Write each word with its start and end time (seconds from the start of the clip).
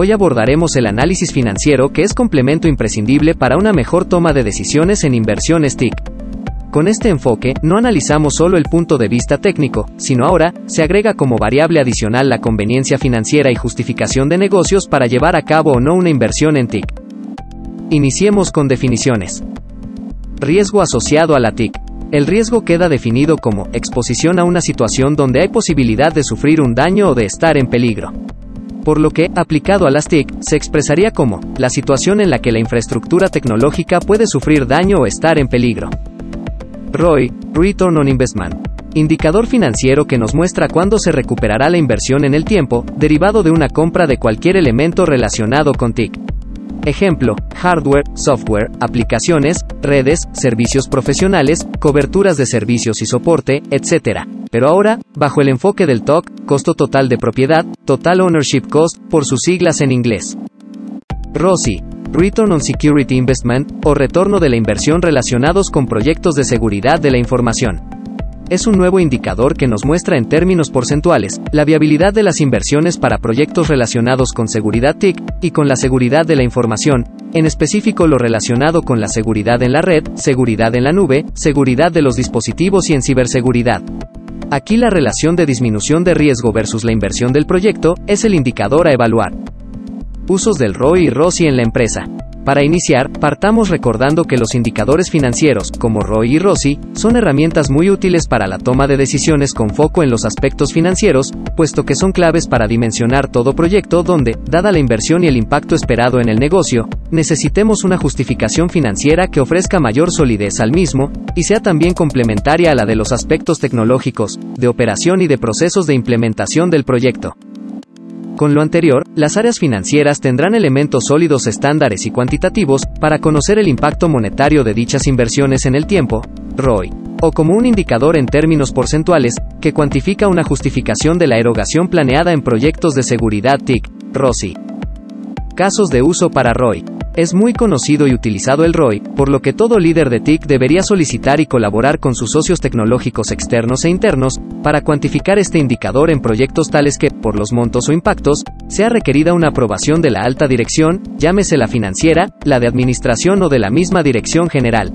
Hoy 0.00 0.12
abordaremos 0.12 0.76
el 0.76 0.86
análisis 0.86 1.32
financiero 1.32 1.88
que 1.88 2.02
es 2.02 2.14
complemento 2.14 2.68
imprescindible 2.68 3.34
para 3.34 3.56
una 3.56 3.72
mejor 3.72 4.04
toma 4.04 4.32
de 4.32 4.44
decisiones 4.44 5.02
en 5.02 5.12
inversiones 5.12 5.76
TIC. 5.76 5.92
Con 6.70 6.86
este 6.86 7.08
enfoque, 7.08 7.54
no 7.62 7.78
analizamos 7.78 8.36
solo 8.36 8.58
el 8.58 8.62
punto 8.62 8.96
de 8.96 9.08
vista 9.08 9.38
técnico, 9.38 9.86
sino 9.96 10.24
ahora, 10.24 10.54
se 10.66 10.84
agrega 10.84 11.14
como 11.14 11.36
variable 11.36 11.80
adicional 11.80 12.28
la 12.28 12.38
conveniencia 12.38 12.96
financiera 12.96 13.50
y 13.50 13.56
justificación 13.56 14.28
de 14.28 14.38
negocios 14.38 14.86
para 14.86 15.06
llevar 15.06 15.34
a 15.34 15.42
cabo 15.42 15.72
o 15.72 15.80
no 15.80 15.94
una 15.94 16.10
inversión 16.10 16.56
en 16.56 16.68
TIC. 16.68 16.86
Iniciemos 17.90 18.52
con 18.52 18.68
definiciones. 18.68 19.42
Riesgo 20.38 20.80
asociado 20.80 21.34
a 21.34 21.40
la 21.40 21.50
TIC. 21.50 21.72
El 22.12 22.28
riesgo 22.28 22.64
queda 22.64 22.88
definido 22.88 23.36
como 23.36 23.66
exposición 23.72 24.38
a 24.38 24.44
una 24.44 24.60
situación 24.60 25.16
donde 25.16 25.40
hay 25.40 25.48
posibilidad 25.48 26.12
de 26.12 26.22
sufrir 26.22 26.60
un 26.60 26.76
daño 26.76 27.08
o 27.08 27.14
de 27.16 27.24
estar 27.24 27.56
en 27.56 27.66
peligro 27.66 28.12
por 28.88 29.02
lo 29.02 29.10
que, 29.10 29.30
aplicado 29.34 29.86
a 29.86 29.90
las 29.90 30.08
TIC, 30.08 30.36
se 30.40 30.56
expresaría 30.56 31.10
como, 31.10 31.40
la 31.58 31.68
situación 31.68 32.22
en 32.22 32.30
la 32.30 32.38
que 32.38 32.52
la 32.52 32.58
infraestructura 32.58 33.28
tecnológica 33.28 34.00
puede 34.00 34.26
sufrir 34.26 34.66
daño 34.66 34.96
o 35.00 35.04
estar 35.04 35.38
en 35.38 35.46
peligro. 35.46 35.90
ROI, 36.90 37.30
Return 37.52 37.98
on 37.98 38.08
Investment. 38.08 38.54
Indicador 38.94 39.46
financiero 39.46 40.06
que 40.06 40.16
nos 40.16 40.34
muestra 40.34 40.68
cuándo 40.68 40.98
se 40.98 41.12
recuperará 41.12 41.68
la 41.68 41.76
inversión 41.76 42.24
en 42.24 42.32
el 42.32 42.46
tiempo, 42.46 42.86
derivado 42.96 43.42
de 43.42 43.50
una 43.50 43.68
compra 43.68 44.06
de 44.06 44.16
cualquier 44.16 44.56
elemento 44.56 45.04
relacionado 45.04 45.74
con 45.74 45.92
TIC. 45.92 46.18
Ejemplo, 46.86 47.36
hardware, 47.56 48.04
software, 48.14 48.70
aplicaciones, 48.80 49.66
redes, 49.82 50.22
servicios 50.32 50.88
profesionales, 50.88 51.68
coberturas 51.78 52.38
de 52.38 52.46
servicios 52.46 53.02
y 53.02 53.04
soporte, 53.04 53.60
etc. 53.70 54.37
Pero 54.50 54.68
ahora, 54.68 54.98
bajo 55.14 55.40
el 55.40 55.48
enfoque 55.48 55.86
del 55.86 56.02
TOC, 56.02 56.46
costo 56.46 56.74
total 56.74 57.08
de 57.08 57.18
propiedad, 57.18 57.66
Total 57.84 58.20
Ownership 58.20 58.68
Cost, 58.68 58.98
por 59.10 59.24
sus 59.24 59.40
siglas 59.40 59.80
en 59.80 59.92
inglés. 59.92 60.36
ROSI, 61.34 61.82
Return 62.12 62.52
on 62.52 62.60
Security 62.60 63.16
Investment, 63.16 63.84
o 63.84 63.94
retorno 63.94 64.40
de 64.40 64.48
la 64.48 64.56
inversión 64.56 65.02
relacionados 65.02 65.70
con 65.70 65.86
proyectos 65.86 66.34
de 66.34 66.44
seguridad 66.44 67.00
de 67.00 67.10
la 67.10 67.18
información. 67.18 67.82
Es 68.48 68.66
un 68.66 68.78
nuevo 68.78 68.98
indicador 68.98 69.54
que 69.54 69.66
nos 69.66 69.84
muestra 69.84 70.16
en 70.16 70.26
términos 70.26 70.70
porcentuales 70.70 71.38
la 71.52 71.66
viabilidad 71.66 72.14
de 72.14 72.22
las 72.22 72.40
inversiones 72.40 72.96
para 72.96 73.18
proyectos 73.18 73.68
relacionados 73.68 74.32
con 74.32 74.48
seguridad 74.48 74.96
TIC 74.96 75.22
y 75.42 75.50
con 75.50 75.68
la 75.68 75.76
seguridad 75.76 76.24
de 76.24 76.36
la 76.36 76.44
información, 76.44 77.04
en 77.34 77.44
específico 77.44 78.06
lo 78.06 78.16
relacionado 78.16 78.80
con 78.80 79.00
la 79.00 79.08
seguridad 79.08 79.62
en 79.62 79.72
la 79.72 79.82
red, 79.82 80.04
seguridad 80.14 80.74
en 80.74 80.84
la 80.84 80.92
nube, 80.92 81.26
seguridad 81.34 81.92
de 81.92 82.00
los 82.00 82.16
dispositivos 82.16 82.88
y 82.88 82.94
en 82.94 83.02
ciberseguridad. 83.02 83.82
Aquí 84.50 84.78
la 84.78 84.88
relación 84.88 85.36
de 85.36 85.44
disminución 85.44 86.04
de 86.04 86.14
riesgo 86.14 86.52
versus 86.52 86.82
la 86.82 86.92
inversión 86.92 87.34
del 87.34 87.44
proyecto 87.44 87.96
es 88.06 88.24
el 88.24 88.34
indicador 88.34 88.88
a 88.88 88.94
evaluar. 88.94 89.32
Usos 90.26 90.56
del 90.56 90.72
ROI 90.72 91.04
y 91.04 91.10
ROSI 91.10 91.46
en 91.48 91.56
la 91.56 91.62
empresa. 91.64 92.06
Para 92.48 92.64
iniciar, 92.64 93.10
partamos 93.12 93.68
recordando 93.68 94.24
que 94.24 94.38
los 94.38 94.54
indicadores 94.54 95.10
financieros, 95.10 95.70
como 95.70 96.00
ROI 96.00 96.36
y 96.36 96.38
ROSI, 96.38 96.78
son 96.94 97.16
herramientas 97.16 97.68
muy 97.68 97.90
útiles 97.90 98.26
para 98.26 98.46
la 98.46 98.56
toma 98.56 98.86
de 98.86 98.96
decisiones 98.96 99.52
con 99.52 99.68
foco 99.68 100.02
en 100.02 100.08
los 100.08 100.24
aspectos 100.24 100.72
financieros, 100.72 101.30
puesto 101.58 101.84
que 101.84 101.94
son 101.94 102.10
claves 102.10 102.48
para 102.48 102.66
dimensionar 102.66 103.28
todo 103.30 103.52
proyecto 103.52 104.02
donde, 104.02 104.38
dada 104.50 104.72
la 104.72 104.78
inversión 104.78 105.24
y 105.24 105.26
el 105.26 105.36
impacto 105.36 105.74
esperado 105.74 106.20
en 106.22 106.30
el 106.30 106.38
negocio, 106.38 106.88
necesitemos 107.10 107.84
una 107.84 107.98
justificación 107.98 108.70
financiera 108.70 109.26
que 109.26 109.40
ofrezca 109.40 109.78
mayor 109.78 110.10
solidez 110.10 110.60
al 110.60 110.70
mismo, 110.70 111.12
y 111.36 111.42
sea 111.42 111.60
también 111.60 111.92
complementaria 111.92 112.72
a 112.72 112.74
la 112.74 112.86
de 112.86 112.96
los 112.96 113.12
aspectos 113.12 113.58
tecnológicos, 113.58 114.40
de 114.56 114.68
operación 114.68 115.20
y 115.20 115.26
de 115.26 115.36
procesos 115.36 115.86
de 115.86 115.92
implementación 115.92 116.70
del 116.70 116.84
proyecto. 116.84 117.36
Con 118.38 118.54
lo 118.54 118.62
anterior, 118.62 119.02
las 119.16 119.36
áreas 119.36 119.58
financieras 119.58 120.20
tendrán 120.20 120.54
elementos 120.54 121.06
sólidos 121.06 121.48
estándares 121.48 122.06
y 122.06 122.12
cuantitativos 122.12 122.82
para 123.00 123.18
conocer 123.18 123.58
el 123.58 123.66
impacto 123.66 124.08
monetario 124.08 124.62
de 124.62 124.74
dichas 124.74 125.08
inversiones 125.08 125.66
en 125.66 125.74
el 125.74 125.88
tiempo, 125.88 126.22
ROI, 126.56 126.88
o 127.20 127.32
como 127.32 127.56
un 127.56 127.66
indicador 127.66 128.16
en 128.16 128.26
términos 128.26 128.70
porcentuales, 128.70 129.34
que 129.60 129.72
cuantifica 129.72 130.28
una 130.28 130.44
justificación 130.44 131.18
de 131.18 131.26
la 131.26 131.36
erogación 131.36 131.88
planeada 131.88 132.32
en 132.32 132.42
proyectos 132.42 132.94
de 132.94 133.02
seguridad 133.02 133.58
TIC, 133.58 133.90
ROSI. 134.12 134.54
Casos 135.56 135.90
de 135.90 136.02
uso 136.02 136.30
para 136.30 136.52
ROI. 136.52 136.84
Es 137.16 137.34
muy 137.34 137.52
conocido 137.52 138.06
y 138.06 138.14
utilizado 138.14 138.64
el 138.64 138.72
ROI, 138.72 139.00
por 139.00 139.30
lo 139.30 139.40
que 139.40 139.52
todo 139.52 139.80
líder 139.80 140.10
de 140.10 140.20
TIC 140.20 140.46
debería 140.46 140.84
solicitar 140.84 141.40
y 141.40 141.46
colaborar 141.46 141.98
con 141.98 142.14
sus 142.14 142.30
socios 142.30 142.60
tecnológicos 142.60 143.32
externos 143.32 143.84
e 143.84 143.88
internos, 143.88 144.40
para 144.62 144.82
cuantificar 144.82 145.38
este 145.38 145.58
indicador 145.58 146.10
en 146.10 146.20
proyectos 146.20 146.68
tales 146.68 146.98
que, 146.98 147.10
por 147.10 147.38
los 147.38 147.52
montos 147.52 147.88
o 147.88 147.92
impactos, 147.92 148.44
sea 148.68 148.88
requerida 148.88 149.32
una 149.32 149.48
aprobación 149.48 150.02
de 150.02 150.10
la 150.10 150.20
alta 150.20 150.46
dirección, 150.46 151.02
llámese 151.16 151.56
la 151.56 151.68
financiera, 151.68 152.28
la 152.44 152.60
de 152.60 152.68
administración 152.68 153.42
o 153.42 153.48
de 153.48 153.58
la 153.58 153.70
misma 153.70 154.02
dirección 154.02 154.48
general. 154.48 154.92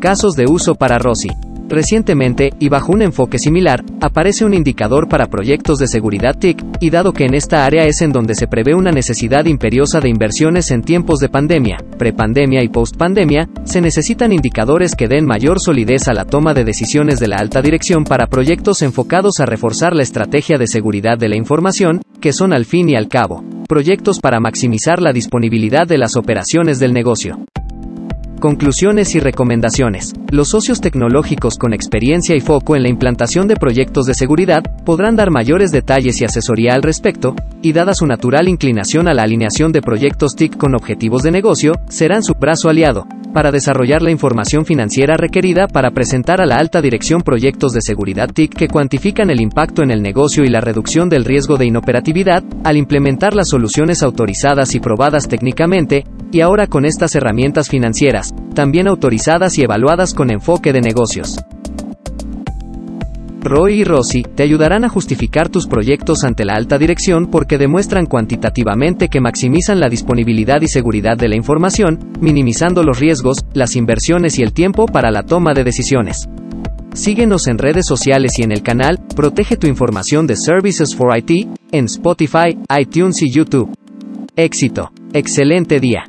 Casos 0.00 0.34
de 0.34 0.46
uso 0.46 0.74
para 0.74 0.98
ROSI. 0.98 1.47
Recientemente, 1.68 2.50
y 2.58 2.70
bajo 2.70 2.92
un 2.92 3.02
enfoque 3.02 3.38
similar, 3.38 3.84
aparece 4.00 4.44
un 4.44 4.54
indicador 4.54 5.06
para 5.08 5.26
proyectos 5.26 5.78
de 5.78 5.86
seguridad 5.86 6.38
TIC, 6.38 6.64
y 6.80 6.88
dado 6.88 7.12
que 7.12 7.24
en 7.24 7.34
esta 7.34 7.66
área 7.66 7.84
es 7.84 8.00
en 8.00 8.10
donde 8.10 8.34
se 8.34 8.46
prevé 8.46 8.74
una 8.74 8.90
necesidad 8.90 9.44
imperiosa 9.44 10.00
de 10.00 10.08
inversiones 10.08 10.70
en 10.70 10.82
tiempos 10.82 11.18
de 11.20 11.28
pandemia, 11.28 11.76
prepandemia 11.98 12.64
y 12.64 12.68
postpandemia, 12.68 13.48
se 13.64 13.82
necesitan 13.82 14.32
indicadores 14.32 14.94
que 14.94 15.08
den 15.08 15.26
mayor 15.26 15.60
solidez 15.60 16.08
a 16.08 16.14
la 16.14 16.24
toma 16.24 16.54
de 16.54 16.64
decisiones 16.64 17.20
de 17.20 17.28
la 17.28 17.36
alta 17.36 17.60
dirección 17.60 18.04
para 18.04 18.28
proyectos 18.28 18.80
enfocados 18.80 19.40
a 19.40 19.46
reforzar 19.46 19.94
la 19.94 20.02
estrategia 20.02 20.56
de 20.56 20.66
seguridad 20.66 21.18
de 21.18 21.28
la 21.28 21.36
información, 21.36 22.00
que 22.20 22.32
son 22.32 22.54
al 22.54 22.64
fin 22.64 22.88
y 22.88 22.96
al 22.96 23.08
cabo, 23.08 23.44
proyectos 23.68 24.20
para 24.20 24.40
maximizar 24.40 25.02
la 25.02 25.12
disponibilidad 25.12 25.86
de 25.86 25.98
las 25.98 26.16
operaciones 26.16 26.78
del 26.78 26.94
negocio. 26.94 27.38
Conclusiones 28.40 29.16
y 29.16 29.18
recomendaciones. 29.18 30.12
Los 30.30 30.50
socios 30.50 30.80
tecnológicos 30.80 31.58
con 31.58 31.72
experiencia 31.72 32.36
y 32.36 32.40
foco 32.40 32.76
en 32.76 32.84
la 32.84 32.88
implantación 32.88 33.48
de 33.48 33.56
proyectos 33.56 34.06
de 34.06 34.14
seguridad 34.14 34.62
podrán 34.84 35.16
dar 35.16 35.32
mayores 35.32 35.72
detalles 35.72 36.20
y 36.20 36.24
asesoría 36.24 36.74
al 36.74 36.82
respecto, 36.82 37.34
y 37.62 37.72
dada 37.72 37.94
su 37.94 38.06
natural 38.06 38.46
inclinación 38.46 39.08
a 39.08 39.14
la 39.14 39.24
alineación 39.24 39.72
de 39.72 39.82
proyectos 39.82 40.36
TIC 40.36 40.56
con 40.56 40.76
objetivos 40.76 41.24
de 41.24 41.32
negocio, 41.32 41.72
serán 41.88 42.22
su 42.22 42.34
brazo 42.34 42.68
aliado, 42.68 43.08
para 43.32 43.50
desarrollar 43.50 44.02
la 44.02 44.10
información 44.10 44.64
financiera 44.64 45.16
requerida 45.16 45.66
para 45.66 45.90
presentar 45.90 46.40
a 46.40 46.46
la 46.46 46.56
alta 46.56 46.80
dirección 46.80 47.22
proyectos 47.22 47.72
de 47.72 47.82
seguridad 47.82 48.30
TIC 48.32 48.54
que 48.54 48.68
cuantifican 48.68 49.30
el 49.30 49.40
impacto 49.40 49.82
en 49.82 49.90
el 49.90 50.02
negocio 50.02 50.44
y 50.44 50.48
la 50.48 50.60
reducción 50.60 51.08
del 51.08 51.24
riesgo 51.24 51.56
de 51.56 51.66
inoperatividad, 51.66 52.42
al 52.64 52.76
implementar 52.76 53.34
las 53.34 53.48
soluciones 53.48 54.02
autorizadas 54.02 54.74
y 54.74 54.80
probadas 54.80 55.28
técnicamente, 55.28 56.04
y 56.32 56.40
ahora 56.40 56.66
con 56.66 56.84
estas 56.84 57.14
herramientas 57.14 57.68
financieras, 57.68 58.34
también 58.54 58.88
autorizadas 58.88 59.58
y 59.58 59.62
evaluadas 59.62 60.14
con 60.14 60.30
enfoque 60.30 60.72
de 60.72 60.80
negocios. 60.80 61.38
Roy 63.48 63.80
y 63.80 63.84
Rossi 63.84 64.22
te 64.22 64.42
ayudarán 64.42 64.84
a 64.84 64.90
justificar 64.90 65.48
tus 65.48 65.66
proyectos 65.66 66.22
ante 66.22 66.44
la 66.44 66.54
alta 66.54 66.76
dirección 66.76 67.30
porque 67.30 67.56
demuestran 67.56 68.06
cuantitativamente 68.06 69.08
que 69.08 69.20
maximizan 69.20 69.80
la 69.80 69.88
disponibilidad 69.88 70.60
y 70.60 70.68
seguridad 70.68 71.16
de 71.16 71.28
la 71.28 71.36
información, 71.36 71.98
minimizando 72.20 72.82
los 72.82 73.00
riesgos, 73.00 73.38
las 73.54 73.74
inversiones 73.74 74.38
y 74.38 74.42
el 74.42 74.52
tiempo 74.52 74.86
para 74.86 75.10
la 75.10 75.22
toma 75.22 75.54
de 75.54 75.64
decisiones. 75.64 76.28
Síguenos 76.92 77.46
en 77.46 77.58
redes 77.58 77.86
sociales 77.86 78.38
y 78.38 78.42
en 78.42 78.52
el 78.52 78.62
canal 78.62 78.98
Protege 79.16 79.56
tu 79.56 79.66
información 79.66 80.26
de 80.26 80.36
Services 80.36 80.94
for 80.94 81.16
IT 81.16 81.48
en 81.72 81.86
Spotify, 81.86 82.58
iTunes 82.78 83.22
y 83.22 83.30
YouTube. 83.30 83.74
Éxito. 84.36 84.90
Excelente 85.12 85.80
día. 85.80 86.04